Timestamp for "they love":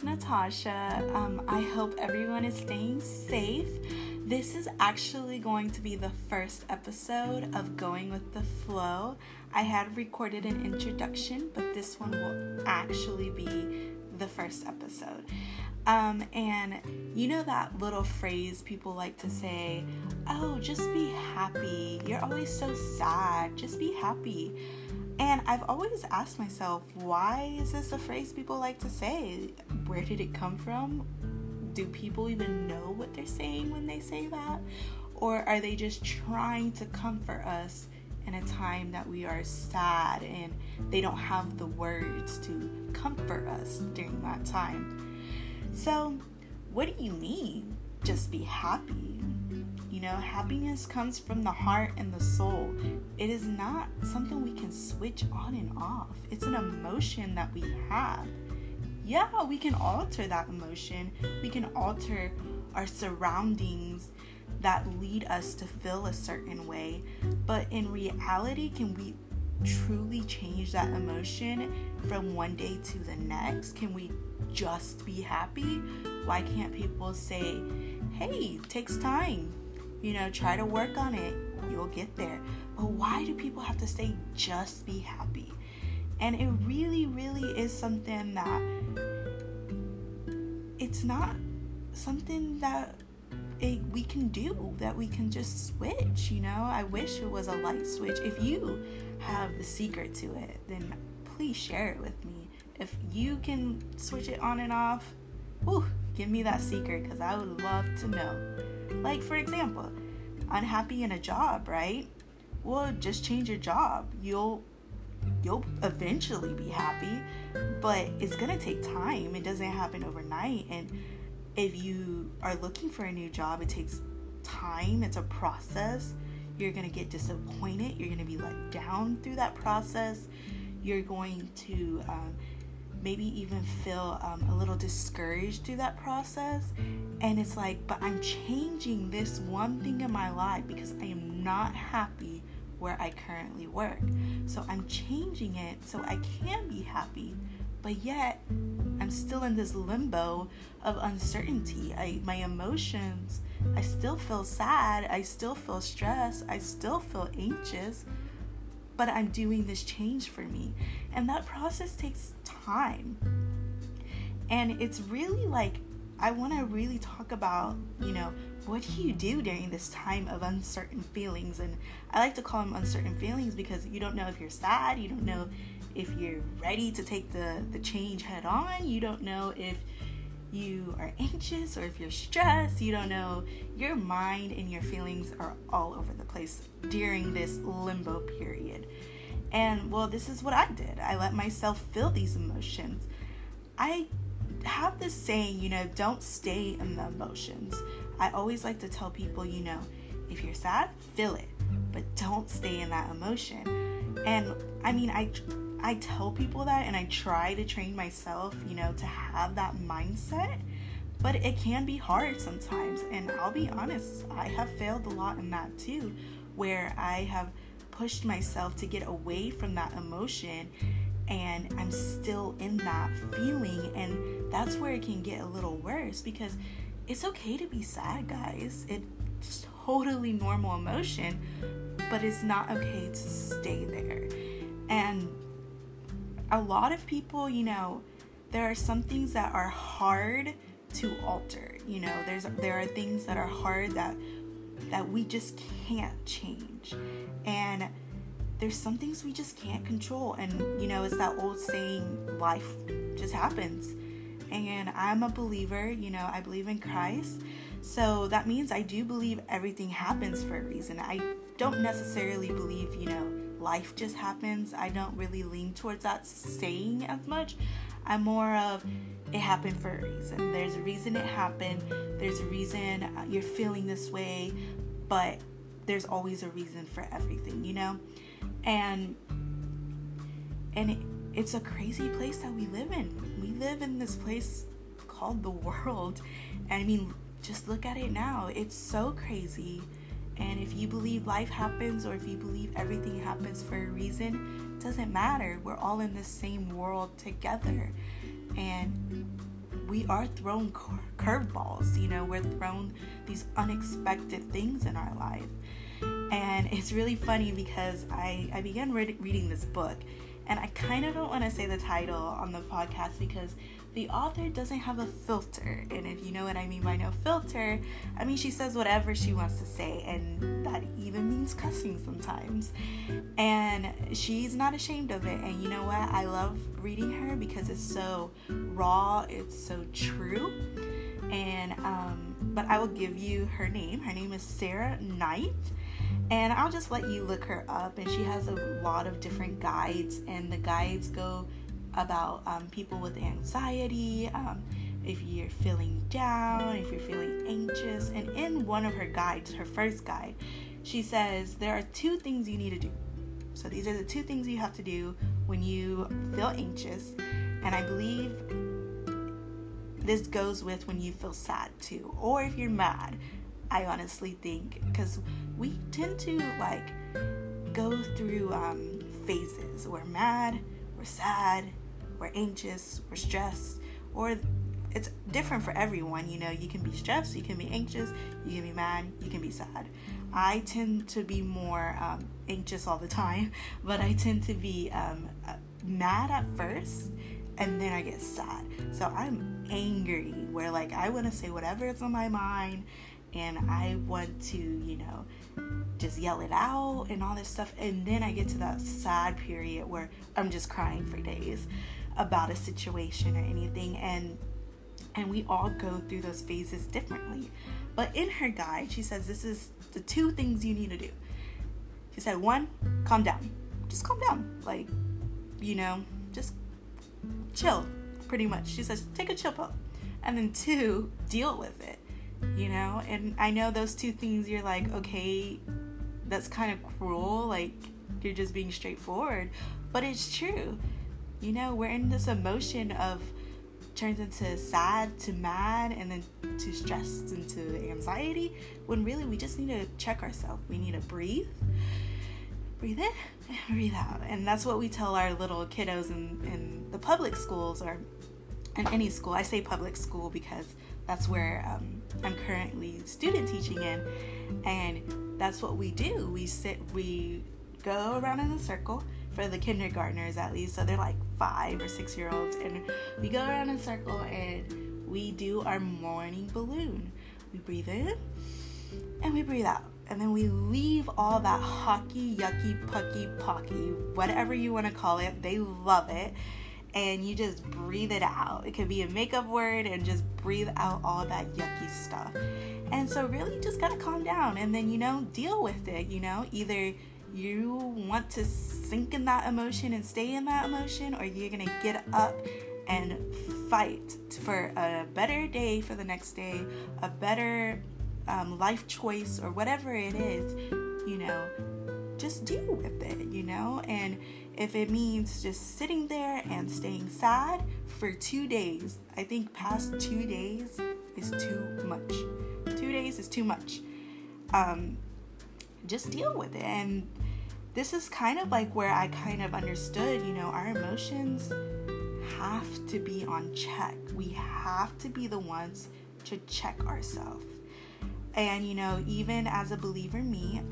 475.40-476.10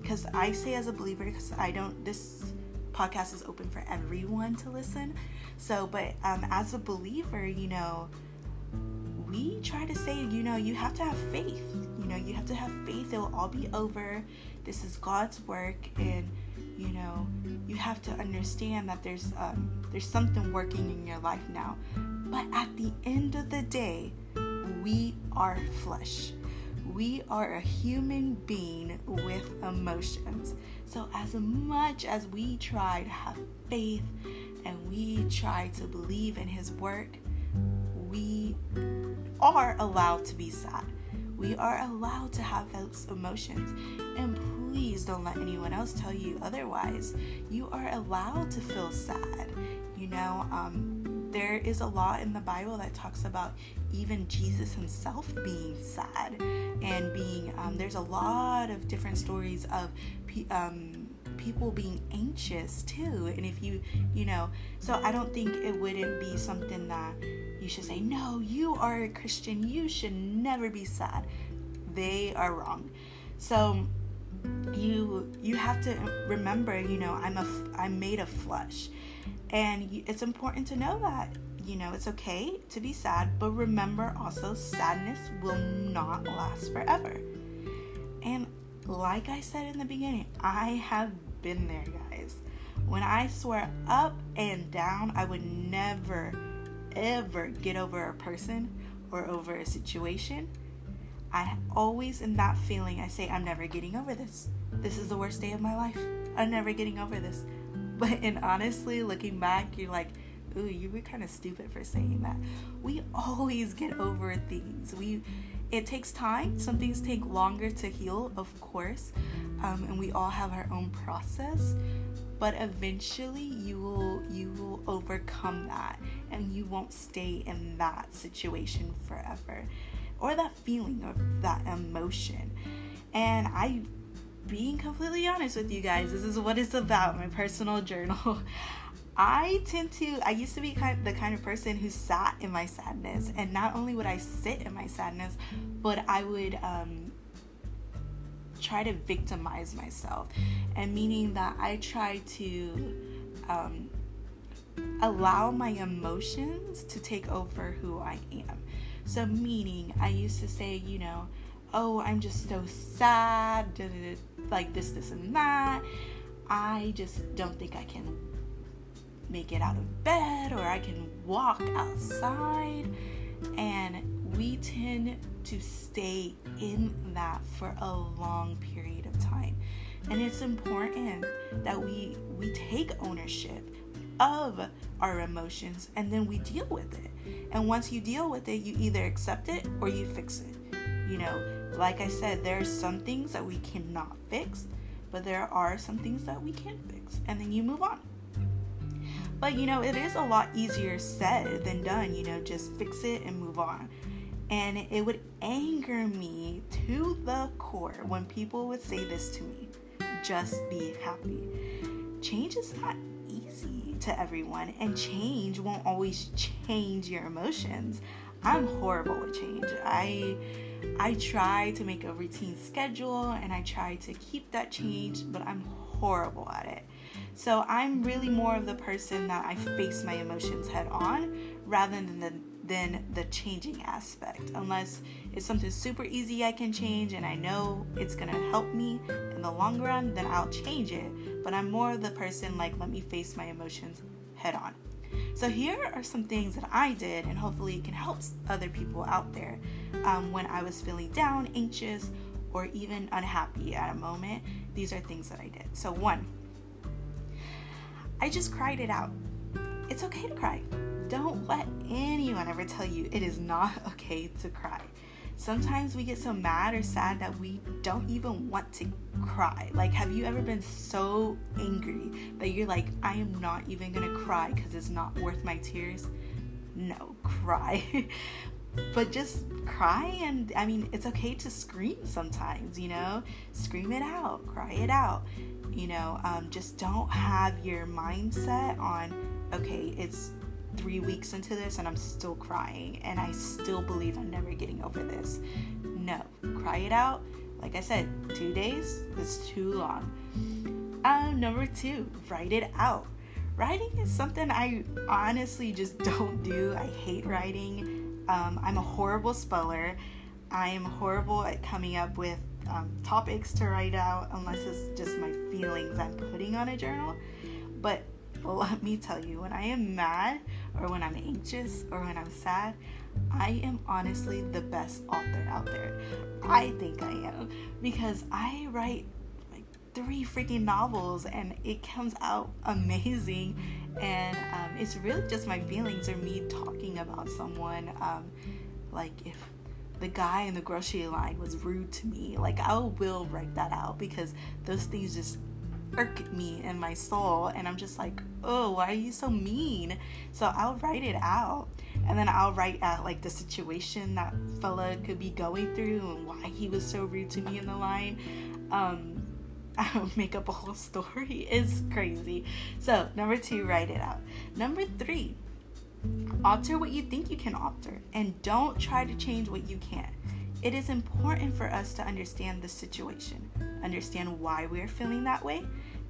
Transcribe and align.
because 0.00 0.24
um, 0.26 0.32
I 0.34 0.52
say 0.52 0.74
as 0.74 0.86
a 0.86 0.92
believer, 0.92 1.24
because 1.24 1.52
I 1.52 1.70
don't, 1.70 2.04
this 2.04 2.52
podcast 2.92 3.34
is 3.34 3.42
open 3.42 3.68
for 3.68 3.84
everyone 3.88 4.54
to 4.56 4.70
listen. 4.70 5.14
So, 5.58 5.86
but 5.86 6.14
um, 6.24 6.46
as 6.50 6.72
a 6.72 6.78
believer, 6.78 7.46
you 7.46 7.68
know, 7.68 8.08
we 9.28 9.60
try 9.60 9.84
to 9.84 9.94
say, 9.94 10.16
you 10.16 10.42
know, 10.42 10.56
you 10.56 10.74
have 10.74 10.94
to 10.94 11.02
have 11.02 11.18
faith. 11.30 11.83
You 11.98 12.06
know, 12.06 12.16
you 12.16 12.34
have 12.34 12.46
to 12.46 12.54
have 12.54 12.70
faith. 12.86 13.12
It 13.12 13.18
will 13.18 13.34
all 13.34 13.48
be 13.48 13.68
over. 13.72 14.22
This 14.64 14.84
is 14.84 14.96
God's 14.96 15.40
work, 15.46 15.76
and 15.98 16.28
you 16.76 16.88
know, 16.88 17.26
you 17.66 17.76
have 17.76 18.02
to 18.02 18.10
understand 18.12 18.88
that 18.88 19.02
there's 19.02 19.32
um, 19.38 19.70
there's 19.90 20.08
something 20.08 20.52
working 20.52 20.90
in 20.90 21.06
your 21.06 21.18
life 21.18 21.48
now. 21.52 21.76
But 21.96 22.46
at 22.52 22.76
the 22.76 22.92
end 23.04 23.34
of 23.34 23.50
the 23.50 23.62
day, 23.62 24.12
we 24.82 25.14
are 25.32 25.58
flesh. 25.82 26.32
We 26.92 27.22
are 27.30 27.54
a 27.54 27.60
human 27.60 28.34
being 28.46 28.98
with 29.06 29.50
emotions. 29.62 30.54
So, 30.84 31.08
as 31.14 31.34
much 31.34 32.04
as 32.04 32.26
we 32.26 32.56
try 32.58 33.04
to 33.04 33.08
have 33.08 33.38
faith 33.70 34.02
and 34.64 34.90
we 34.90 35.24
try 35.30 35.70
to 35.76 35.84
believe 35.84 36.38
in 36.38 36.48
His 36.48 36.72
work, 36.72 37.08
we 38.08 38.54
are 39.40 39.76
allowed 39.78 40.24
to 40.26 40.34
be 40.34 40.50
sad. 40.50 40.84
We 41.36 41.56
are 41.56 41.80
allowed 41.80 42.32
to 42.34 42.42
have 42.42 42.72
those 42.72 43.06
emotions. 43.10 43.74
And 44.16 44.38
please 44.72 45.04
don't 45.04 45.24
let 45.24 45.36
anyone 45.36 45.72
else 45.72 45.92
tell 45.92 46.12
you 46.12 46.38
otherwise. 46.42 47.14
You 47.50 47.68
are 47.72 47.88
allowed 47.92 48.50
to 48.52 48.60
feel 48.60 48.90
sad. 48.90 49.48
You 49.96 50.08
know, 50.08 50.46
um, 50.50 51.28
there 51.30 51.56
is 51.56 51.80
a 51.80 51.86
law 51.86 52.16
in 52.18 52.32
the 52.32 52.40
Bible 52.40 52.76
that 52.78 52.94
talks 52.94 53.24
about 53.24 53.54
even 53.92 54.26
Jesus 54.28 54.72
himself 54.72 55.32
being 55.44 55.76
sad 55.82 56.40
and 56.82 57.12
being, 57.12 57.52
um, 57.58 57.76
there's 57.76 57.96
a 57.96 58.00
lot 58.00 58.70
of 58.70 58.86
different 58.86 59.18
stories 59.18 59.66
of 59.72 59.90
um, 60.50 61.08
people 61.36 61.70
being 61.70 62.00
anxious 62.12 62.82
too. 62.82 63.26
And 63.36 63.44
if 63.44 63.62
you, 63.62 63.80
you 64.14 64.24
know, 64.24 64.50
so 64.78 65.00
I 65.02 65.12
don't 65.12 65.32
think 65.32 65.50
it 65.50 65.80
wouldn't 65.80 66.20
be 66.20 66.36
something 66.36 66.88
that 66.88 67.14
you 67.64 67.70
should 67.70 67.84
say, 67.84 67.98
no, 67.98 68.40
you 68.40 68.74
are 68.74 69.04
a 69.04 69.08
Christian, 69.08 69.66
you 69.66 69.88
should 69.88 70.12
never 70.12 70.68
be 70.68 70.84
sad. 70.84 71.26
They 71.94 72.34
are 72.34 72.52
wrong. 72.52 72.90
So 73.38 73.86
you 74.74 75.32
you 75.42 75.56
have 75.56 75.82
to 75.84 75.96
remember, 76.28 76.78
you 76.78 76.98
know, 76.98 77.14
I'm 77.14 77.38
a 77.38 77.46
I'm 77.76 77.98
made 77.98 78.20
of 78.20 78.28
flesh. 78.28 78.90
And 79.50 80.02
it's 80.06 80.22
important 80.22 80.66
to 80.68 80.76
know 80.76 80.98
that 81.00 81.34
you 81.64 81.76
know, 81.76 81.92
it's 81.94 82.06
okay 82.08 82.60
to 82.68 82.80
be 82.80 82.92
sad, 82.92 83.38
but 83.38 83.50
remember 83.52 84.14
also, 84.20 84.52
sadness 84.52 85.18
will 85.42 85.56
not 85.56 86.24
last 86.24 86.70
forever. 86.72 87.18
And 88.22 88.46
like 88.86 89.30
I 89.30 89.40
said 89.40 89.72
in 89.72 89.78
the 89.78 89.86
beginning, 89.86 90.26
I 90.40 90.72
have 90.72 91.10
been 91.40 91.66
there, 91.66 91.84
guys. 92.10 92.36
When 92.86 93.02
I 93.02 93.28
swear 93.28 93.70
up 93.88 94.14
and 94.36 94.70
down, 94.70 95.12
I 95.16 95.24
would 95.24 95.42
never, 95.42 96.32
ever 96.96 97.48
get 97.48 97.76
over 97.76 98.08
a 98.08 98.14
person 98.14 98.70
or 99.10 99.28
over 99.28 99.54
a 99.56 99.66
situation. 99.66 100.48
I 101.32 101.56
always, 101.74 102.20
in 102.20 102.36
that 102.36 102.56
feeling, 102.56 103.00
I 103.00 103.08
say, 103.08 103.28
I'm 103.28 103.44
never 103.44 103.66
getting 103.66 103.96
over 103.96 104.14
this. 104.14 104.48
This 104.72 104.98
is 104.98 105.08
the 105.08 105.16
worst 105.16 105.40
day 105.40 105.52
of 105.52 105.60
my 105.60 105.74
life. 105.76 105.98
I'm 106.36 106.50
never 106.50 106.72
getting 106.72 106.98
over 106.98 107.18
this. 107.20 107.44
But, 107.96 108.18
and 108.22 108.38
honestly, 108.38 109.04
looking 109.04 109.38
back, 109.38 109.78
you're 109.78 109.90
like, 109.90 110.08
ooh, 110.56 110.66
you 110.66 110.90
were 110.90 111.00
kind 111.00 111.22
of 111.22 111.30
stupid 111.30 111.70
for 111.70 111.84
saying 111.84 112.22
that. 112.22 112.36
We 112.82 113.02
always 113.14 113.72
get 113.72 114.00
over 114.00 114.34
things. 114.48 114.92
We, 114.96 115.22
it 115.70 115.86
takes 115.86 116.10
time. 116.10 116.58
Some 116.58 116.76
things 116.76 117.00
take 117.00 117.24
longer 117.24 117.70
to 117.70 117.86
heal, 117.88 118.32
of 118.36 118.60
course, 118.60 119.12
um, 119.62 119.84
and 119.84 119.96
we 119.96 120.10
all 120.10 120.30
have 120.30 120.52
our 120.52 120.66
own 120.72 120.90
process. 120.90 121.74
But 122.38 122.54
eventually, 122.58 123.42
you 123.42 123.80
will 123.80 124.22
you 124.30 124.50
will 124.58 124.82
overcome 124.86 125.68
that, 125.68 125.98
and 126.30 126.52
you 126.52 126.64
won't 126.64 126.92
stay 126.92 127.42
in 127.46 127.78
that 127.78 128.14
situation 128.14 128.94
forever, 129.06 129.66
or 130.20 130.34
that 130.34 130.52
feeling 130.52 131.04
of 131.04 131.42
that 131.42 131.62
emotion. 131.66 132.50
And 133.12 133.46
I, 133.48 133.82
being 134.48 134.78
completely 134.78 135.26
honest 135.28 135.56
with 135.56 135.70
you 135.70 135.80
guys, 135.80 136.12
this 136.12 136.24
is 136.24 136.38
what 136.38 136.58
it's 136.58 136.74
about. 136.74 137.16
My 137.16 137.28
personal 137.28 137.80
journal. 137.80 138.38
I 139.16 139.62
tend 139.64 139.92
to, 139.92 140.18
I 140.24 140.30
used 140.30 140.56
to 140.56 140.60
be 140.60 140.72
kind 140.72 140.98
of 140.98 141.04
the 141.04 141.12
kind 141.12 141.34
of 141.34 141.42
person 141.42 141.76
who 141.76 141.88
sat 141.88 142.34
in 142.40 142.50
my 142.50 142.66
sadness. 142.66 143.32
And 143.36 143.52
not 143.52 143.76
only 143.76 143.94
would 143.94 144.06
I 144.06 144.16
sit 144.16 144.62
in 144.62 144.74
my 144.74 144.88
sadness, 144.88 145.36
but 145.80 146.04
I 146.08 146.24
would 146.24 146.58
um, 146.62 147.03
try 148.60 148.82
to 148.82 148.92
victimize 148.92 149.74
myself. 149.74 150.28
And 150.76 150.94
meaning 150.94 151.34
that 151.34 151.56
I 151.58 151.76
try 151.76 152.18
to 152.18 152.96
um, 153.48 153.90
allow 155.02 155.50
my 155.50 155.70
emotions 155.70 156.84
to 156.84 157.00
take 157.00 157.30
over 157.30 157.76
who 157.80 157.98
I 157.98 158.18
am. 158.32 158.58
So, 159.04 159.26
meaning, 159.26 159.92
I 160.00 160.08
used 160.08 160.40
to 160.40 160.48
say, 160.48 160.76
you 160.76 160.98
know, 160.98 161.28
oh, 161.74 162.00
I'm 162.00 162.20
just 162.20 162.48
so 162.48 162.62
sad, 162.66 163.66
like 164.50 164.72
this, 164.72 164.92
this, 164.92 165.10
and 165.10 165.34
that. 165.34 165.82
I 166.48 166.92
just 166.94 167.34
don't 167.34 167.58
think 167.58 167.76
I 167.76 167.84
can 167.84 168.16
make 169.28 169.52
it 169.52 169.60
out 169.60 169.76
of 169.76 170.04
bed 170.04 170.52
or 170.52 170.60
I 170.60 170.78
can 170.78 171.10
walk 171.26 171.60
outside. 171.76 172.86
And 173.56 174.13
we 174.36 174.56
tend 174.56 175.16
to 175.44 175.60
stay 175.60 176.34
in 176.60 176.94
that 177.14 177.40
for 177.58 177.74
a 177.80 177.92
long 177.92 178.56
period 178.56 179.06
of 179.06 179.20
time. 179.20 179.56
And 180.10 180.20
it's 180.20 180.42
important 180.42 181.24
that 181.64 181.80
we 181.80 182.16
we 182.38 182.52
take 182.52 182.90
ownership 183.00 183.74
of 184.20 184.60
our 185.00 185.20
emotions 185.20 185.88
and 185.96 186.12
then 186.12 186.26
we 186.26 186.38
deal 186.38 186.66
with 186.66 186.92
it. 187.04 187.10
And 187.52 187.66
once 187.68 187.90
you 187.92 188.00
deal 188.00 188.30
with 188.30 188.48
it, 188.48 188.62
you 188.62 188.76
either 188.78 189.04
accept 189.04 189.48
it 189.48 189.66
or 189.80 189.88
you 189.88 190.06
fix 190.06 190.40
it. 190.40 190.76
You 191.08 191.18
know, 191.18 191.42
like 191.76 192.00
I 192.00 192.08
said, 192.08 192.44
there 192.44 192.58
are 192.58 192.64
some 192.64 193.00
things 193.00 193.32
that 193.32 193.44
we 193.44 193.58
cannot 193.58 194.16
fix, 194.28 194.66
but 195.10 195.24
there 195.24 195.52
are 195.52 195.78
some 195.78 195.98
things 195.98 196.24
that 196.24 196.42
we 196.42 196.52
can 196.52 196.78
fix. 196.88 197.20
And 197.26 197.40
then 197.40 197.52
you 197.52 197.62
move 197.62 197.82
on. 197.82 198.00
But 199.40 199.54
you 199.54 199.66
know, 199.66 199.82
it 199.82 199.96
is 199.96 200.14
a 200.14 200.22
lot 200.22 200.48
easier 200.54 200.98
said 200.98 201.64
than 201.64 201.82
done, 201.82 202.14
you 202.14 202.24
know, 202.24 202.40
just 202.40 202.72
fix 202.74 203.04
it 203.04 203.22
and 203.22 203.38
move 203.38 203.58
on. 203.58 203.88
And 204.50 204.86
it 204.90 205.04
would 205.04 205.20
anger 205.42 206.06
me 206.06 206.62
to 206.86 207.18
the 207.24 207.50
core 207.58 208.00
when 208.06 208.26
people 208.26 208.68
would 208.68 208.82
say 208.82 209.04
this 209.04 209.36
to 209.36 209.42
me 209.42 209.68
just 210.22 210.68
be 210.70 210.94
happy. 211.02 211.48
Change 212.22 212.56
is 212.56 212.74
not 212.80 212.96
easy 213.28 213.94
to 214.00 214.18
everyone, 214.18 214.72
and 214.80 214.96
change 214.96 215.60
won't 215.60 215.84
always 215.84 216.30
change 216.66 217.08
your 217.08 217.26
emotions. 217.26 218.00
I'm 218.42 218.66
horrible 218.66 219.20
with 219.20 219.38
change. 219.38 219.66
I 219.84 220.36
I 220.98 221.14
try 221.14 221.72
to 221.72 221.84
make 221.84 222.04
a 222.04 222.12
routine 222.12 222.56
schedule 222.56 223.32
and 223.32 223.52
I 223.52 223.62
try 223.62 223.96
to 223.96 224.12
keep 224.14 224.50
that 224.52 224.70
change, 224.70 225.22
but 225.32 225.42
I'm 225.42 225.60
horrible 225.60 226.48
at 226.50 226.66
it. 226.66 226.82
So 227.34 227.64
I'm 227.68 228.02
really 228.02 228.28
more 228.28 228.54
of 228.54 228.66
the 228.66 228.74
person 228.74 229.26
that 229.28 229.46
I 229.46 229.54
face 229.54 230.04
my 230.04 230.14
emotions 230.14 230.68
head 230.68 230.86
on 230.90 231.36
rather 231.64 231.96
than 231.96 232.20
the 232.20 232.32
than 232.66 233.04
the 233.14 233.24
changing 233.24 233.82
aspect. 233.82 234.50
Unless 234.54 235.02
it's 235.32 235.44
something 235.44 235.70
super 235.70 236.04
easy 236.04 236.44
I 236.44 236.52
can 236.52 236.72
change 236.72 237.12
and 237.12 237.24
I 237.24 237.34
know 237.34 237.86
it's 237.96 238.14
gonna 238.14 238.50
help 238.50 238.72
me 238.72 239.00
in 239.34 239.42
the 239.42 239.50
long 239.50 239.80
run, 239.80 240.14
then 240.14 240.26
I'll 240.26 240.48
change 240.48 240.92
it. 240.92 241.44
But 241.44 241.54
I'm 241.54 241.70
more 241.70 241.96
the 241.96 242.10
person 242.10 242.56
like 242.56 242.78
let 242.78 242.90
me 242.90 243.00
face 243.00 243.36
my 243.36 243.44
emotions 243.44 244.02
head 244.34 244.54
on. 244.54 244.74
So 245.34 245.48
here 245.48 245.78
are 245.94 246.02
some 246.02 246.24
things 246.24 246.54
that 246.56 246.68
I 246.72 246.94
did, 246.94 247.24
and 247.26 247.38
hopefully 247.38 247.76
it 247.76 247.84
can 247.84 247.94
help 247.94 248.18
other 248.48 248.68
people 248.68 249.04
out 249.04 249.32
there 249.32 249.58
um, 250.04 250.32
when 250.32 250.46
I 250.46 250.62
was 250.62 250.80
feeling 250.80 251.10
down, 251.10 251.48
anxious, 251.54 252.10
or 252.52 252.66
even 252.72 253.08
unhappy 253.12 253.74
at 253.74 253.90
a 253.90 253.98
moment. 253.98 254.42
These 254.74 254.92
are 254.92 255.00
things 255.00 255.28
that 255.28 255.40
I 255.40 255.48
did. 255.48 255.66
So 255.72 255.92
one 255.92 256.26
I 258.20 258.30
just 258.30 258.52
cried 258.52 258.80
it 258.80 258.90
out. 258.90 259.10
It's 259.90 260.02
okay 260.04 260.26
to 260.28 260.34
cry. 260.34 260.62
Don't 261.14 261.46
let 261.46 261.68
anyone 261.88 262.48
ever 262.48 262.64
tell 262.64 262.84
you 262.84 263.08
it 263.12 263.22
is 263.22 263.38
not 263.38 263.70
okay 263.86 264.32
to 264.42 264.48
cry. 264.48 264.80
Sometimes 265.36 265.94
we 265.94 266.02
get 266.02 266.18
so 266.18 266.32
mad 266.32 266.74
or 266.74 266.82
sad 266.82 267.20
that 267.20 267.38
we 267.38 267.60
don't 267.82 268.10
even 268.10 268.50
want 268.50 268.72
to 268.72 268.86
cry. 269.24 269.70
Like, 269.74 269.92
have 269.92 270.10
you 270.10 270.24
ever 270.24 270.42
been 270.42 270.60
so 270.60 271.38
angry 271.56 272.32
that 272.38 272.48
you're 272.48 272.66
like, 272.66 272.86
I 273.00 273.14
am 273.14 273.40
not 273.40 273.62
even 273.68 273.92
gonna 273.92 274.12
cry 274.12 274.50
because 274.50 274.74
it's 274.74 274.90
not 274.90 275.16
worth 275.20 275.44
my 275.44 275.58
tears? 275.58 276.08
No, 276.74 277.14
cry. 277.22 278.08
but 278.92 279.12
just 279.12 279.44
cry 279.66 280.18
and 280.20 280.52
I 280.56 280.66
mean, 280.66 280.88
it's 280.90 281.06
okay 281.06 281.34
to 281.34 281.48
scream 281.48 282.04
sometimes, 282.04 282.76
you 282.76 282.88
know? 282.88 283.22
Scream 283.52 283.92
it 283.92 284.02
out, 284.02 284.44
cry 284.48 284.72
it 284.72 284.90
out 284.90 285.22
you 285.72 285.88
know 285.88 286.20
um, 286.22 286.46
just 286.50 286.78
don't 286.78 287.10
have 287.10 287.58
your 287.64 287.84
mindset 287.84 288.78
on 288.78 289.12
okay 289.52 289.92
it's 289.98 290.30
three 290.76 291.00
weeks 291.00 291.32
into 291.32 291.54
this 291.54 291.78
and 291.78 291.88
i'm 291.88 291.96
still 291.96 292.34
crying 292.34 293.00
and 293.02 293.18
i 293.18 293.30
still 293.32 293.82
believe 293.82 294.16
i'm 294.16 294.30
never 294.30 294.52
getting 294.52 294.82
over 294.82 295.02
this. 295.02 295.40
No 295.82 296.22
cry 296.56 296.78
it 296.78 296.92
out. 296.92 297.22
Like 297.60 297.76
i 297.76 297.80
said 297.80 298.08
two 298.34 298.52
days 298.52 299.04
is 299.18 299.46
too 299.48 299.72
long. 299.72 300.10
Um, 301.04 301.38
number 301.40 301.66
two 301.66 302.10
write 302.28 302.52
it 302.52 302.70
out. 302.76 303.06
Writing 303.56 303.98
is 303.98 304.10
something 304.10 304.50
i 304.50 304.84
honestly 305.08 305.72
just 305.72 305.98
don't 306.10 306.42
do. 306.42 306.74
I 306.78 306.86
hate 306.86 307.26
writing. 307.26 308.24
Um, 308.28 308.60
i'm 308.62 308.78
a 308.78 308.82
horrible 308.82 309.34
speller. 309.34 309.96
I 310.50 310.68
am 310.68 310.84
horrible 310.84 311.44
at 311.44 311.62
coming 311.62 311.96
up 311.96 312.16
with 312.16 312.38
um, 312.68 312.90
topics 313.02 313.52
to 313.54 313.66
write 313.66 313.94
out 313.94 314.28
unless 314.32 314.58
it's 314.58 314.98
just 314.98 315.18
my 315.18 315.32
feelings 315.50 315.98
I'm 315.98 316.14
putting 316.14 316.54
on 316.54 316.68
a 316.68 316.76
journal. 316.76 317.16
But 317.80 318.02
let 318.44 318.82
me 318.82 318.96
tell 318.96 319.24
you, 319.24 319.40
when 319.40 319.52
I 319.52 319.62
am 319.62 319.94
mad 319.94 320.40
or 320.80 320.88
when 320.88 321.02
I'm 321.02 321.16
anxious 321.16 321.84
or 321.90 322.00
when 322.00 322.16
I'm 322.16 322.30
sad, 322.30 322.74
I 323.30 323.60
am 323.62 323.80
honestly 323.86 324.42
the 324.42 324.60
best 324.60 325.02
author 325.08 325.46
out 325.48 325.66
there. 325.66 326.00
I 326.42 326.70
think 326.72 327.02
I 327.02 327.10
am 327.10 327.48
because 327.82 328.24
I 328.30 328.68
write 328.70 329.06
like 329.52 329.64
three 329.94 330.24
freaking 330.24 330.62
novels 330.62 331.26
and 331.26 331.54
it 331.64 331.82
comes 331.82 332.14
out 332.20 332.50
amazing. 332.64 333.56
And 334.00 334.36
um, 334.36 334.76
it's 334.76 334.96
really 334.96 335.22
just 335.28 335.46
my 335.46 335.60
feelings 335.60 336.08
or 336.08 336.16
me 336.16 336.42
talking 336.48 336.98
about 336.98 337.28
someone. 337.28 337.90
Um, 338.00 338.24
like 338.90 339.12
if 339.24 339.36
the 340.00 340.08
guy 340.08 340.42
in 340.42 340.54
the 340.54 340.60
grocery 340.60 341.06
line 341.06 341.38
was 341.38 341.56
rude 341.56 341.92
to 341.92 342.06
me. 342.06 342.36
Like, 342.36 342.60
I 342.60 342.76
will 342.76 343.26
write 343.26 343.54
that 343.54 343.72
out 343.72 343.98
because 343.98 344.34
those 344.64 344.84
things 344.84 345.14
just 345.14 345.38
irk 345.96 346.32
me 346.32 346.62
in 346.64 346.78
my 346.78 346.94
soul. 346.94 347.48
And 347.48 347.66
I'm 347.66 347.76
just 347.76 347.98
like, 347.98 348.22
oh, 348.42 348.72
why 348.72 348.90
are 348.90 348.94
you 348.94 349.12
so 349.12 349.28
mean? 349.28 349.96
So 350.32 350.52
I'll 350.54 350.76
write 350.76 351.02
it 351.02 351.16
out. 351.16 351.68
And 352.08 352.18
then 352.18 352.28
I'll 352.28 352.52
write 352.52 352.78
out 352.82 353.04
like 353.04 353.22
the 353.22 353.30
situation 353.30 354.14
that 354.16 354.34
fella 354.60 354.96
could 355.04 355.18
be 355.18 355.30
going 355.30 355.74
through 355.74 356.00
and 356.00 356.26
why 356.26 356.48
he 356.48 356.68
was 356.68 356.84
so 356.84 357.04
rude 357.04 357.30
to 357.30 357.40
me 357.40 357.58
in 357.58 357.66
the 357.66 357.76
line. 357.76 358.18
Um, 358.70 359.22
I'll 359.78 360.10
make 360.16 360.34
up 360.34 360.48
a 360.48 360.52
whole 360.52 360.74
story. 360.74 361.48
It's 361.50 361.82
crazy. 361.92 362.44
So, 362.78 363.08
number 363.16 363.36
two, 363.36 363.64
write 363.64 363.90
it 363.90 364.00
out. 364.00 364.20
Number 364.56 364.84
three, 364.84 365.36
alter 366.44 366.78
what 366.78 366.90
you 366.90 367.02
think 367.02 367.30
you 367.30 367.36
can 367.36 367.54
alter 367.54 368.00
and 368.12 368.40
don't 368.42 368.78
try 368.78 369.04
to 369.04 369.14
change 369.14 369.48
what 369.48 369.68
you 369.68 369.78
can't. 369.78 370.12
It 370.62 370.74
is 370.74 370.88
important 370.88 371.54
for 371.54 371.70
us 371.70 371.92
to 371.94 372.02
understand 372.02 372.62
the 372.62 372.68
situation, 372.68 373.50
understand 373.84 374.40
why 374.40 374.66
we're 374.66 374.88
feeling 374.88 375.24
that 375.24 375.44
way, 375.44 375.64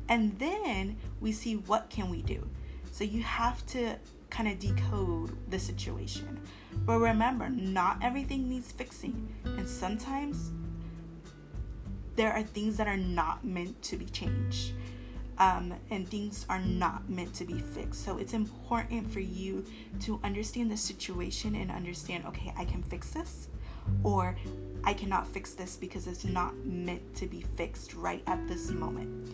and 0.09 0.39
then 0.39 0.97
we 1.21 1.33
see 1.33 1.57
what 1.57 1.91
can 1.91 2.11
we 2.11 2.23
do. 2.23 2.49
So 2.93 3.05
you 3.05 3.23
have 3.23 3.67
to 3.67 3.97
kind 4.31 4.49
of 4.49 4.59
decode 4.59 5.37
the 5.51 5.59
situation. 5.59 6.41
But 6.87 6.99
remember, 6.99 7.49
not 7.49 7.99
everything 8.03 8.49
needs 8.49 8.73
fixing, 8.73 9.29
and 9.45 9.69
sometimes 9.69 10.53
there 12.17 12.33
are 12.33 12.43
things 12.43 12.77
that 12.77 12.87
are 12.87 12.97
not 12.97 13.45
meant 13.45 13.81
to 13.83 13.97
be 13.97 14.07
changed. 14.07 14.73
Um, 15.37 15.75
and 15.91 16.09
things 16.09 16.47
are 16.49 16.61
not 16.61 17.11
meant 17.11 17.35
to 17.35 17.45
be 17.45 17.59
fixed. 17.59 18.05
So 18.05 18.19
it's 18.19 18.35
important 18.35 19.13
for 19.13 19.19
you 19.19 19.65
to 20.03 20.21
understand 20.23 20.71
the 20.71 20.77
situation 20.77 21.57
and 21.57 21.73
understand 21.73 22.25
okay, 22.27 22.53
I 22.57 22.65
can 22.65 22.85
fix 22.85 23.11
this, 23.11 23.49
or 24.03 24.37
I 24.85 24.93
cannot 24.93 25.27
fix 25.27 25.55
this 25.55 25.77
because 25.77 26.07
it's 26.07 26.25
not 26.25 26.55
meant 26.65 27.15
to 27.17 27.27
be 27.27 27.45
fixed 27.57 27.95
right 27.95 28.23
at 28.27 28.47
this 28.49 28.71
moment. 28.71 29.29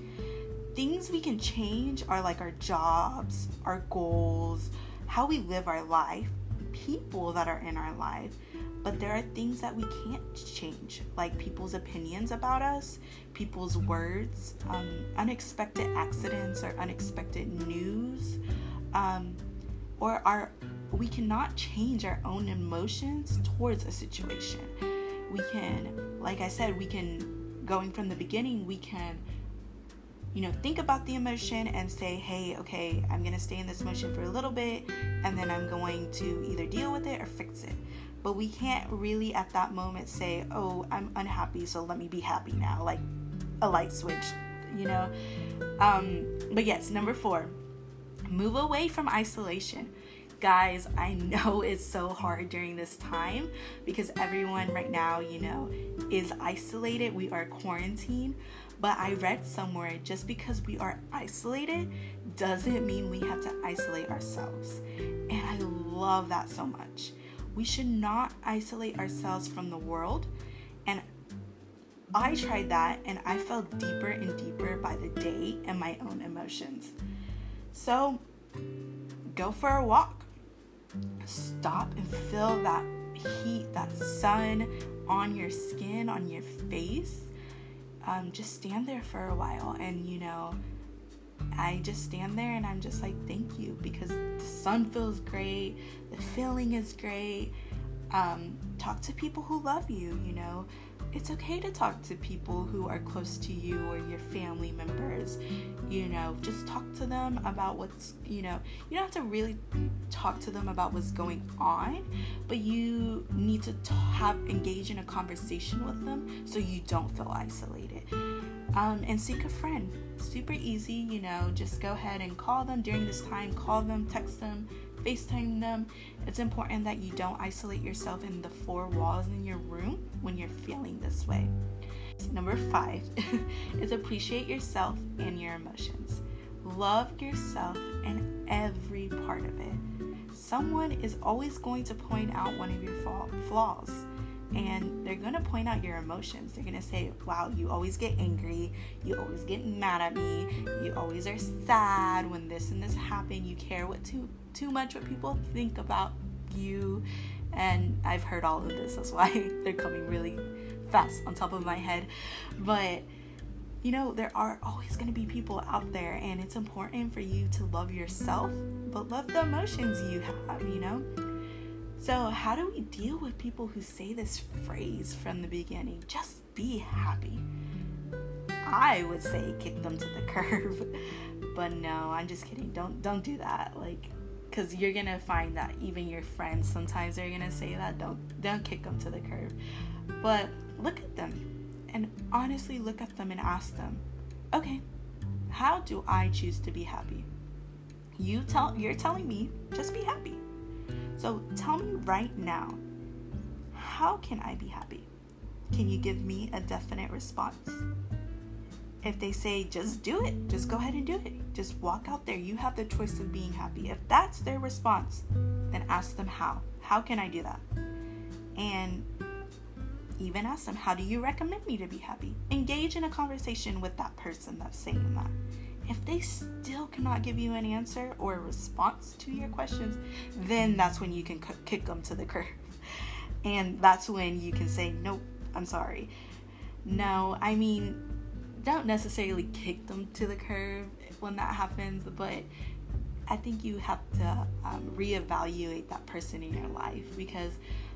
Things 0.77 1.11
we 1.11 1.21
can 1.21 1.39
change 1.39 2.05
are 2.09 2.23
like 2.23 2.41
our 2.41 2.53
jobs, 2.53 3.49
our 3.65 3.85
goals, 3.91 4.71
how 5.07 5.27
we 5.27 5.39
live 5.39 5.67
our 5.67 5.83
life, 5.83 6.29
people 6.73 7.33
that 7.33 7.49
are 7.49 7.59
in 7.59 7.77
our 7.77 7.93
life. 7.95 8.33
But 8.83 8.99
there 8.99 9.11
are 9.11 9.23
things 9.35 9.61
that 9.61 9.75
we 9.75 9.83
can't 9.83 10.23
change, 10.55 11.03
like 11.17 11.37
people's 11.37 11.75
opinions 11.75 12.31
about 12.31 12.63
us, 12.63 12.99
people's 13.35 13.77
words, 13.77 14.55
um, 14.69 15.05
unexpected 15.17 15.95
accidents 15.97 16.63
or 16.63 16.75
unexpected 16.79 17.67
news, 17.67 18.39
um, 18.95 19.35
or 19.99 20.23
our 20.25 20.51
we 20.93 21.09
cannot 21.09 21.57
change 21.57 22.05
our 22.05 22.21
own 22.25 22.49
emotions 22.49 23.39
towards 23.45 23.85
a 23.85 23.91
situation. 23.91 24.61
We 25.31 25.41
can, 25.53 26.21
like 26.21 26.41
I 26.41 26.49
said, 26.49 26.79
we 26.79 26.87
can 26.87 27.65
going 27.65 27.93
from 27.93 28.09
the 28.09 28.17
beginning, 28.17 28.67
we 28.67 28.77
can 28.79 29.19
you 30.35 30.43
know, 30.43 30.53
think 30.63 30.79
about 30.79 31.05
the 31.07 31.17
emotion 31.17 31.67
and 31.69 31.91
say, 31.91 32.17
hey, 32.17 32.57
okay, 32.59 33.05
I'm 33.11 33.23
going 33.23 33.35
to 33.35 33.41
stay 33.41 33.57
in 33.57 33.67
this 33.67 33.81
emotion 33.81 34.15
for 34.15 34.23
a 34.23 34.29
little 34.29 34.51
bit 34.51 34.85
and 35.25 35.37
then 35.37 35.51
I'm 35.51 35.69
going 35.69 36.11
to 36.13 36.47
either 36.49 36.67
deal 36.67 36.93
with 36.93 37.07
it 37.07 37.21
or 37.21 37.27
fix 37.27 37.65
it. 37.65 37.75
But 38.23 38.35
we 38.35 38.49
can't 38.49 38.89
really 38.91 39.35
at 39.35 39.51
that 39.51 39.75
moment 39.75 40.09
say, 40.09 40.45
oh, 40.53 40.87
I'm 40.91 41.11
unhappy, 41.17 41.67
so 41.67 41.83
let 41.83 41.99
me 41.99 42.07
be 42.07 42.21
happy 42.21 42.53
now, 42.53 42.85
like 42.85 43.01
a 43.63 43.69
light 43.69 43.93
switch, 43.93 44.25
you 44.77 44.87
know? 44.87 45.11
Um, 45.81 46.27
but 46.53 46.65
yes, 46.65 46.91
number 46.91 47.15
four, 47.15 47.49
move 48.29 48.57
away 48.57 48.87
from 48.87 49.09
isolation. 49.09 49.93
Guys, 50.41 50.89
I 50.97 51.13
know 51.13 51.61
it's 51.67 51.85
so 51.85 52.09
hard 52.09 52.49
during 52.49 52.75
this 52.75 52.97
time 52.97 53.51
because 53.85 54.11
everyone 54.19 54.73
right 54.73 54.91
now, 54.91 55.21
you 55.21 55.39
know, 55.39 55.71
is 56.11 56.33
isolated. 56.41 57.15
We 57.15 57.31
are 57.31 57.45
quarantined. 57.45 58.37
But 58.81 58.97
I 58.97 59.13
read 59.15 59.47
somewhere 59.47 59.99
just 60.03 60.27
because 60.27 60.63
we 60.63 60.79
are 60.79 60.99
isolated 61.13 61.93
doesn't 62.37 62.87
mean 62.87 63.11
we 63.11 63.21
have 63.21 63.43
to 63.43 63.55
isolate 63.63 64.09
ourselves. 64.09 64.81
And 64.99 65.43
I 65.47 65.59
love 65.59 66.31
that 66.31 66.49
so 66.49 66.65
much. 66.65 67.13
We 67.55 67.65
should 67.65 67.87
not 67.87 68.33
isolate 68.43 68.99
ourselves 68.99 69.47
from 69.47 69.69
the 69.69 69.77
world. 69.77 70.27
And 70.87 71.03
I 72.15 72.35
tried 72.35 72.71
that 72.71 73.01
and 73.05 73.21
I 73.27 73.37
fell 73.37 73.61
deeper 73.63 74.09
and 74.09 74.35
deeper 74.39 74.79
by 74.79 74.97
the 74.97 75.09
day 75.21 75.59
in 75.65 75.79
my 75.79 75.99
own 76.01 76.23
emotions. 76.25 76.93
So 77.73 78.19
go 79.35 79.53
for 79.53 79.69
a 79.69 79.85
walk. 79.85 80.25
Stop 81.25 81.93
and 81.97 82.07
feel 82.07 82.61
that 82.63 82.85
heat, 83.15 83.67
that 83.73 83.95
sun 83.97 84.69
on 85.09 85.37
your 85.37 85.51
skin, 85.51 86.09
on 86.09 86.29
your 86.29 86.43
face. 86.43 87.21
Um, 88.07 88.33
just 88.33 88.55
stand 88.55 88.89
there 88.89 89.03
for 89.03 89.29
a 89.29 89.35
while 89.35 89.77
and 89.79 90.07
you 90.07 90.19
know 90.19 90.55
i 91.59 91.81
just 91.83 92.05
stand 92.05 92.37
there 92.37 92.53
and 92.53 92.65
i'm 92.67 92.81
just 92.81 93.03
like 93.03 93.15
thank 93.27 93.59
you 93.59 93.77
because 93.83 94.09
the 94.09 94.41
sun 94.41 94.85
feels 94.85 95.21
great 95.21 95.77
the 96.11 96.17
feeling 96.17 96.75
is 96.75 96.93
great. 96.93 97.53
Um, 98.13 98.59
talk 98.79 99.01
to 99.03 99.13
people 99.13 99.43
who 99.45 99.63
love 99.63 99.89
you 99.89 100.19
you 100.25 100.33
know 100.33 100.67
it's 101.13 101.31
okay 101.31 101.59
to 101.61 101.71
talk 101.71 102.01
to 102.03 102.15
people 102.17 102.65
who 102.65 102.89
are 102.89 103.01
close 103.01 103.37
to 103.39 103.53
you 103.53 103.85
or 103.89 103.99
your 103.99 104.19
family 104.19 104.73
members. 104.73 105.39
You 105.89 106.07
know, 106.07 106.37
just 106.41 106.67
talk 106.69 106.85
to 106.95 107.07
them 107.07 107.41
about 107.45 107.77
what's, 107.77 108.15
you 108.25 108.43
know, 108.43 108.61
you 108.89 108.97
don't 108.97 109.05
have 109.05 109.23
to 109.23 109.23
really 109.23 109.57
talk 110.11 110.39
to 110.41 110.51
them 110.51 110.69
about 110.69 110.93
what's 110.93 111.11
going 111.11 111.49
on, 111.59 112.05
but 112.47 112.59
you 112.59 113.27
need 113.33 113.63
to 113.65 113.93
have 113.93 114.37
engage 114.49 114.91
in 114.91 114.99
a 114.99 115.05
conversation 115.05 115.85
with 115.85 116.05
them 116.05 116.47
so 116.47 116.59
you 116.59 116.81
don't 116.87 117.09
feel 117.17 117.33
isolated. 117.35 118.03
Um, 118.77 119.03
and 119.09 119.21
seek 119.21 119.45
a 119.45 119.49
friend. 119.49 119.93
Super 120.17 120.53
easy, 120.53 120.93
you 120.93 121.21
know, 121.21 121.51
just 121.55 121.81
go 121.81 121.93
ahead 121.93 122.21
and 122.21 122.37
call 122.37 122.65
them 122.65 122.83
during 122.83 123.05
this 123.05 123.23
time, 123.23 123.53
call 123.55 123.83
them, 123.83 124.07
text 124.07 124.39
them, 124.39 124.69
FaceTime 125.05 125.61
them. 125.61 125.87
It's 126.27 126.39
important 126.39 126.85
that 126.85 126.99
you 126.99 127.13
don't 127.13 127.41
isolate 127.41 127.83
yourself 127.83 128.25
in 128.25 128.43
the 128.43 128.49
four 128.49 128.89
walls 128.89 129.27
in 129.29 129.45
your 129.45 129.59
room 129.59 130.09
when 130.23 130.37
you're 130.37 130.49
feeling 130.49 131.01
this 131.01 131.27
way. 131.27 131.49
Number 132.33 132.57
five 132.71 133.03
is 133.81 133.93
appreciate 133.93 134.47
yourself 134.47 134.99
and 135.19 135.41
your 135.41 135.55
emotions. 135.55 136.21
Love 136.65 137.21
yourself 137.21 137.77
and 138.05 138.49
every 138.49 139.09
part 139.27 139.45
of 139.45 139.59
it. 139.59 139.73
Someone 140.33 140.93
is 140.93 141.17
always 141.23 141.59
going 141.59 141.85
to 141.85 141.95
point 141.95 142.31
out 142.35 142.57
one 142.59 142.71
of 142.71 142.83
your 142.83 142.95
flaws 143.49 143.91
and 144.55 145.07
they're 145.07 145.15
going 145.15 145.35
to 145.35 145.41
point 145.41 145.69
out 145.69 145.83
your 145.85 145.97
emotions. 145.97 146.53
They're 146.53 146.65
going 146.65 146.77
to 146.77 146.83
say, 146.83 147.13
Wow, 147.25 147.53
you 147.55 147.71
always 147.71 147.97
get 147.97 148.19
angry. 148.19 148.73
You 149.05 149.17
always 149.17 149.45
get 149.45 149.65
mad 149.65 150.01
at 150.01 150.15
me. 150.15 150.65
You 150.83 150.93
always 150.97 151.27
are 151.27 151.39
sad 151.39 152.29
when 152.29 152.49
this 152.49 152.71
and 152.71 152.83
this 152.83 152.95
happen. 152.95 153.45
You 153.45 153.57
care 153.57 153.87
what 153.87 154.03
too 154.05 154.29
too 154.55 154.71
much 154.71 154.95
what 154.95 155.09
people 155.09 155.39
think 155.53 155.79
about 155.79 156.13
you. 156.55 157.03
And 157.53 158.01
I've 158.05 158.23
heard 158.23 158.45
all 158.45 158.59
of 158.59 158.69
this. 158.69 158.95
That's 158.97 159.13
why 159.13 159.31
they're 159.65 159.73
coming 159.73 160.07
really 160.07 160.39
fast 160.91 161.23
on 161.27 161.35
top 161.35 161.53
of 161.53 161.65
my 161.65 161.77
head. 161.77 162.07
But 162.59 163.03
you 163.83 163.93
know, 163.93 164.13
there 164.13 164.31
are 164.35 164.59
always 164.63 164.95
going 164.97 165.07
to 165.07 165.13
be 165.13 165.25
people 165.25 165.65
out 165.67 165.91
there, 165.93 166.21
and 166.23 166.39
it's 166.39 166.55
important 166.57 167.15
for 167.15 167.21
you 167.21 167.49
to 167.53 167.65
love 167.67 167.91
yourself, 167.91 168.51
but 168.91 169.09
love 169.09 169.27
the 169.29 169.41
emotions 169.41 170.03
you 170.13 170.21
have, 170.21 170.61
you 170.63 170.81
know? 170.81 171.03
So, 171.99 172.29
how 172.29 172.55
do 172.57 172.71
we 172.71 172.81
deal 172.81 173.19
with 173.19 173.39
people 173.39 173.67
who 173.67 173.81
say 173.81 174.13
this 174.13 174.43
phrase 174.65 175.15
from 175.15 175.43
the 175.43 175.49
beginning? 175.49 176.03
Just 176.07 176.55
be 176.55 176.79
happy. 176.79 177.39
I 178.67 179.05
would 179.05 179.23
say 179.23 179.55
kick 179.59 179.83
them 179.83 179.99
to 179.99 180.07
the 180.07 180.23
curb. 180.27 180.95
but 181.57 181.73
no, 181.73 182.11
I'm 182.11 182.27
just 182.27 182.47
kidding. 182.47 182.71
Don't 182.73 183.03
don't 183.03 183.23
do 183.23 183.37
that. 183.39 183.75
Like 183.77 184.05
cuz 184.51 184.75
you're 184.75 184.93
to 185.07 185.19
find 185.19 185.57
that 185.57 185.75
even 185.81 186.09
your 186.09 186.23
friends 186.23 186.69
sometimes 186.69 187.17
they're 187.17 187.29
to 187.41 187.51
say 187.51 187.75
that. 187.75 187.99
Don't 187.99 188.41
don't 188.41 188.65
kick 188.65 188.83
them 188.83 188.99
to 189.01 189.11
the 189.11 189.21
curb. 189.21 189.53
But 190.23 190.49
look 190.79 190.99
at 190.99 191.17
them 191.17 191.33
and 191.93 192.11
honestly 192.33 192.79
look 192.79 193.01
at 193.01 193.17
them 193.17 193.31
and 193.31 193.41
ask 193.41 193.77
them, 193.77 193.99
"Okay, 194.53 194.81
how 195.51 195.81
do 195.81 196.05
I 196.07 196.29
choose 196.29 196.59
to 196.61 196.71
be 196.71 196.85
happy?" 196.85 197.25
You 198.19 198.43
tell 198.43 198.77
you're 198.77 198.95
telling 198.95 199.27
me 199.27 199.51
just 199.73 199.95
be 199.95 200.03
happy. 200.03 200.37
So 201.17 201.43
tell 201.55 201.79
me 201.79 201.93
right 202.05 202.37
now, 202.39 202.75
how 203.75 204.17
can 204.19 204.41
I 204.41 204.55
be 204.55 204.69
happy? 204.69 205.07
Can 205.73 205.89
you 205.89 205.99
give 205.99 206.25
me 206.25 206.51
a 206.53 206.61
definite 206.61 207.11
response? 207.11 207.71
If 209.03 209.19
they 209.19 209.33
say, 209.33 209.65
just 209.65 210.03
do 210.03 210.25
it, 210.25 210.49
just 210.49 210.69
go 210.69 210.77
ahead 210.77 210.95
and 210.95 211.07
do 211.07 211.15
it. 211.15 211.55
Just 211.55 211.77
walk 211.79 212.07
out 212.09 212.27
there. 212.27 212.37
You 212.37 212.57
have 212.57 212.77
the 212.77 212.85
choice 212.85 213.19
of 213.19 213.33
being 213.33 213.53
happy. 213.53 213.91
If 213.91 213.99
that's 214.09 214.41
their 214.41 214.59
response, 214.59 215.23
then 215.71 215.85
ask 215.89 216.17
them 216.17 216.27
how. 216.27 216.61
How 216.81 217.01
can 217.01 217.19
I 217.19 217.29
do 217.29 217.43
that? 217.43 217.61
And 218.57 219.05
even 220.19 220.45
ask 220.45 220.67
them, 220.67 220.77
how 220.77 220.95
do 220.95 221.03
you 221.03 221.23
recommend 221.23 221.67
me 221.67 221.79
to 221.79 221.87
be 221.87 221.97
happy? 221.97 222.35
Engage 222.51 222.97
in 222.97 223.05
a 223.05 223.11
conversation 223.11 223.81
with 223.81 223.97
that 223.97 224.15
person 224.17 224.59
that's 224.59 224.79
saying 224.79 225.15
that. 225.15 225.31
If 225.89 226.05
they 226.05 226.21
still 226.21 226.87
cannot 226.89 227.23
give 227.23 227.39
you 227.39 227.55
an 227.55 227.65
answer 227.65 228.15
or 228.19 228.35
a 228.35 228.39
response 228.39 229.17
to 229.21 229.33
your 229.33 229.49
questions, 229.49 229.97
then 230.47 230.77
that's 230.77 231.01
when 231.01 231.11
you 231.11 231.23
can 231.23 231.41
kick 231.65 231.87
them 231.87 232.03
to 232.03 232.15
the 232.15 232.25
curb. 232.25 232.47
And 233.43 233.81
that's 233.81 234.11
when 234.11 234.39
you 234.39 234.53
can 234.53 234.69
say, 234.69 234.93
Nope, 234.93 235.23
I'm 235.55 235.65
sorry. 235.65 236.11
No, 236.85 237.39
I 237.41 237.55
mean, 237.55 238.10
don't 238.65 238.87
necessarily 238.87 239.45
kick 239.53 239.87
them 239.87 240.09
to 240.15 240.27
the 240.27 240.37
curb 240.37 240.89
when 241.21 241.37
that 241.37 241.55
happens, 241.55 242.05
but 242.05 242.43
I 243.29 243.37
think 243.37 243.65
you 243.65 243.79
have 243.79 244.01
to 244.19 244.47
um, 244.65 244.93
reevaluate 244.97 245.89
that 245.89 246.05
person 246.07 246.43
in 246.43 246.55
your 246.55 246.69
life 246.69 247.17
because 247.17 247.53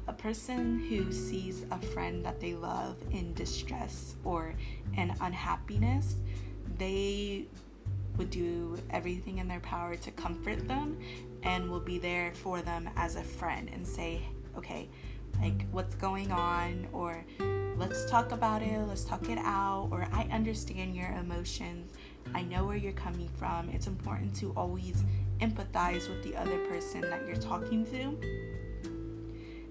a 0.06 0.12
person 0.12 0.78
who 0.78 1.10
sees 1.12 1.64
a 1.70 1.78
friend 1.78 2.24
that 2.24 2.40
they 2.40 2.54
love 2.54 2.96
in 3.10 3.34
distress 3.34 4.14
or 4.22 4.54
in 4.96 5.12
unhappiness, 5.20 6.16
they 6.78 7.46
would 8.16 8.30
do 8.30 8.78
everything 8.90 9.38
in 9.38 9.48
their 9.48 9.60
power 9.60 9.96
to 9.96 10.10
comfort 10.12 10.68
them 10.68 10.98
and 11.42 11.68
will 11.70 11.80
be 11.80 11.98
there 11.98 12.32
for 12.34 12.62
them 12.62 12.88
as 12.96 13.16
a 13.16 13.22
friend 13.22 13.70
and 13.72 13.86
say, 13.86 14.20
okay, 14.56 14.88
like 15.40 15.66
what's 15.72 15.94
going 15.96 16.30
on, 16.30 16.86
or 16.92 17.24
let's 17.76 18.08
talk 18.10 18.32
about 18.32 18.62
it, 18.62 18.78
let's 18.86 19.04
talk 19.04 19.28
it 19.28 19.38
out, 19.38 19.88
or 19.90 20.06
I 20.12 20.22
understand 20.32 20.94
your 20.94 21.10
emotions, 21.12 21.90
I 22.34 22.42
know 22.42 22.64
where 22.64 22.76
you're 22.76 22.92
coming 22.92 23.28
from. 23.36 23.68
It's 23.70 23.86
important 23.86 24.34
to 24.36 24.52
always 24.56 25.02
empathize 25.40 26.08
with 26.08 26.22
the 26.22 26.36
other 26.36 26.58
person 26.66 27.00
that 27.02 27.26
you're 27.26 27.36
talking 27.36 27.84
to. 27.86 28.18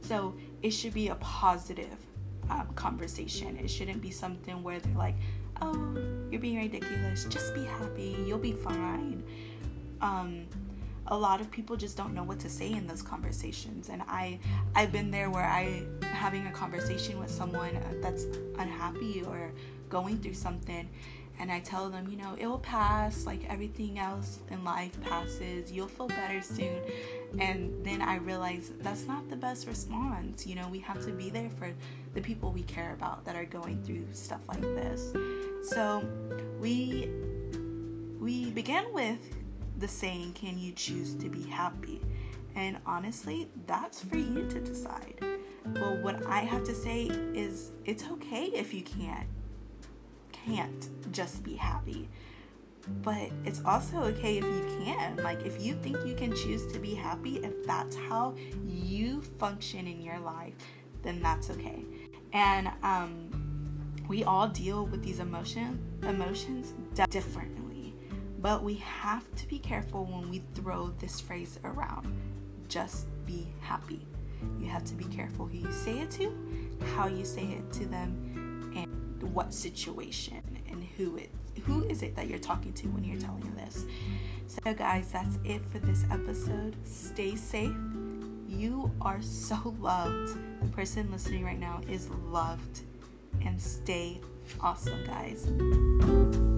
So 0.02 0.36
it 0.62 0.72
should 0.72 0.94
be 0.94 1.08
a 1.08 1.16
positive 1.16 1.98
um, 2.50 2.68
conversation. 2.76 3.58
It 3.58 3.70
shouldn't 3.70 4.02
be 4.02 4.12
something 4.12 4.62
where 4.62 4.80
they're 4.80 4.98
like, 4.98 5.16
oh, 5.62 5.98
you're 6.30 6.42
being 6.42 6.58
ridiculous. 6.58 7.26
Just 7.26 7.56
be 7.56 7.64
happy. 7.64 8.18
You'll 8.28 8.38
be 8.38 8.54
fine. 8.54 9.24
Um, 10.02 10.46
a 11.08 11.18
lot 11.18 11.42
of 11.42 11.52
people 11.52 11.76
just 11.76 11.98
don't 11.98 12.14
know 12.14 12.24
what 12.24 12.40
to 12.40 12.50
say 12.50 12.72
in 12.72 12.88
those 12.88 13.02
conversations 13.02 13.90
and 13.90 14.02
i 14.08 14.40
i've 14.76 14.92
been 14.92 15.12
there 15.12 15.30
where 15.30 15.46
i 15.46 15.84
having 16.04 16.48
a 16.48 16.52
conversation 16.52 17.20
with 17.20 17.30
someone 17.30 17.78
that's 18.02 18.26
unhappy 18.58 19.24
or 19.24 19.52
going 19.90 20.18
through 20.20 20.34
something 20.34 20.90
and 21.40 21.52
I 21.52 21.60
tell 21.62 21.90
them, 21.90 22.08
you 22.10 22.18
know, 22.18 22.36
it 22.38 22.46
will 22.46 22.60
pass, 22.60 23.26
like 23.26 23.50
everything 23.50 23.98
else 23.98 24.40
in 24.52 24.64
life 24.64 25.00
passes, 25.02 25.72
you'll 25.72 25.88
feel 25.88 26.08
better 26.08 26.42
soon. 26.42 26.80
And 27.40 27.84
then 27.84 28.02
I 28.02 28.18
realize 28.18 28.72
that's 28.80 29.08
not 29.08 29.28
the 29.30 29.36
best 29.36 29.68
response. 29.68 30.46
You 30.46 30.56
know, 30.56 30.68
we 30.70 30.80
have 30.80 31.04
to 31.06 31.12
be 31.12 31.30
there 31.30 31.50
for 31.50 31.74
the 32.14 32.22
people 32.22 32.52
we 32.52 32.62
care 32.64 32.94
about 32.94 33.26
that 33.26 33.36
are 33.36 33.46
going 33.46 33.82
through 33.84 34.06
stuff 34.14 34.42
like 34.48 34.62
this. 34.62 35.14
So 35.64 36.08
we 36.60 37.10
we 38.20 38.52
began 38.52 38.86
with 38.94 39.20
the 39.78 39.88
saying, 39.88 40.34
can 40.34 40.58
you 40.58 40.72
choose 40.72 41.16
to 41.16 41.30
be 41.30 41.44
happy? 41.44 42.02
And 42.56 42.78
honestly, 42.86 43.50
that's 43.66 44.02
for 44.02 44.18
you 44.18 44.48
to 44.50 44.60
decide. 44.60 45.16
But 45.66 46.02
what 46.02 46.26
I 46.28 46.40
have 46.40 46.64
to 46.66 46.76
say 46.76 47.06
is 47.34 47.72
it's 47.86 48.04
okay 48.12 48.46
if 48.46 48.74
you 48.74 48.84
can't 48.84 49.28
can't 50.32 50.90
just 51.12 51.44
be 51.44 51.56
happy. 51.56 52.10
But 53.02 53.32
it's 53.46 53.62
also 53.66 54.00
okay 54.04 54.40
if 54.40 54.44
you 54.44 54.84
can. 54.84 55.18
Like, 55.18 55.46
if 55.46 55.62
you 55.62 55.74
think 55.76 56.06
you 56.06 56.16
can 56.16 56.36
choose 56.36 56.68
to 56.74 56.80
be 56.80 56.94
happy, 56.94 57.38
if 57.38 57.66
that's 57.66 57.96
how 57.96 58.36
you 58.66 59.22
function 59.40 59.88
in 59.88 60.02
your 60.02 60.20
life, 60.20 60.54
then 61.02 61.22
that's 61.22 61.50
okay. 61.52 61.86
And 62.34 62.70
um, 62.82 63.30
we 64.08 64.26
all 64.26 64.50
deal 64.50 64.86
with 64.86 65.02
these 65.02 65.20
emotion 65.20 65.80
emotions 66.04 66.74
differently, 67.10 67.63
but 68.44 68.62
we 68.62 68.76
have 68.76 69.24
to 69.38 69.48
be 69.48 69.58
careful 69.58 70.04
when 70.04 70.30
we 70.30 70.44
throw 70.54 70.90
this 71.00 71.22
phrase 71.22 71.60
around. 71.64 72.14
Just 72.68 73.08
be 73.26 73.48
happy. 73.62 74.06
You 74.60 74.68
have 74.68 74.84
to 74.84 74.96
be 74.96 75.06
careful 75.06 75.46
who 75.46 75.58
you 75.58 75.72
say 75.72 76.00
it 76.00 76.12
to, 76.12 76.78
how 76.94 77.08
you 77.08 77.24
say 77.24 77.44
it 77.44 77.72
to 77.72 77.86
them, 77.86 78.74
and 78.76 79.34
what 79.34 79.54
situation 79.54 80.42
and 80.70 80.84
who 80.98 81.16
it 81.16 81.30
who 81.66 81.86
is 81.86 82.02
it 82.04 82.16
that 82.18 82.28
you're 82.28 82.40
talking 82.40 82.74
to 82.74 82.88
when 82.90 83.06
you're 83.06 83.20
telling 83.20 83.40
them 83.40 83.56
this. 83.56 83.86
So 84.48 84.74
guys, 84.74 85.10
that's 85.12 85.40
it 85.46 85.62
for 85.72 85.80
this 85.80 86.04
episode. 86.12 86.76
Stay 86.84 87.36
safe. 87.36 87.72
You 88.50 88.92
are 89.00 89.22
so 89.22 89.74
loved. 89.80 90.38
The 90.62 90.68
person 90.72 91.10
listening 91.12 91.46
right 91.46 91.60
now 91.60 91.80
is 91.88 92.10
loved. 92.10 92.82
And 93.46 93.62
stay 93.62 94.20
awesome, 94.60 95.06
guys. 95.06 96.53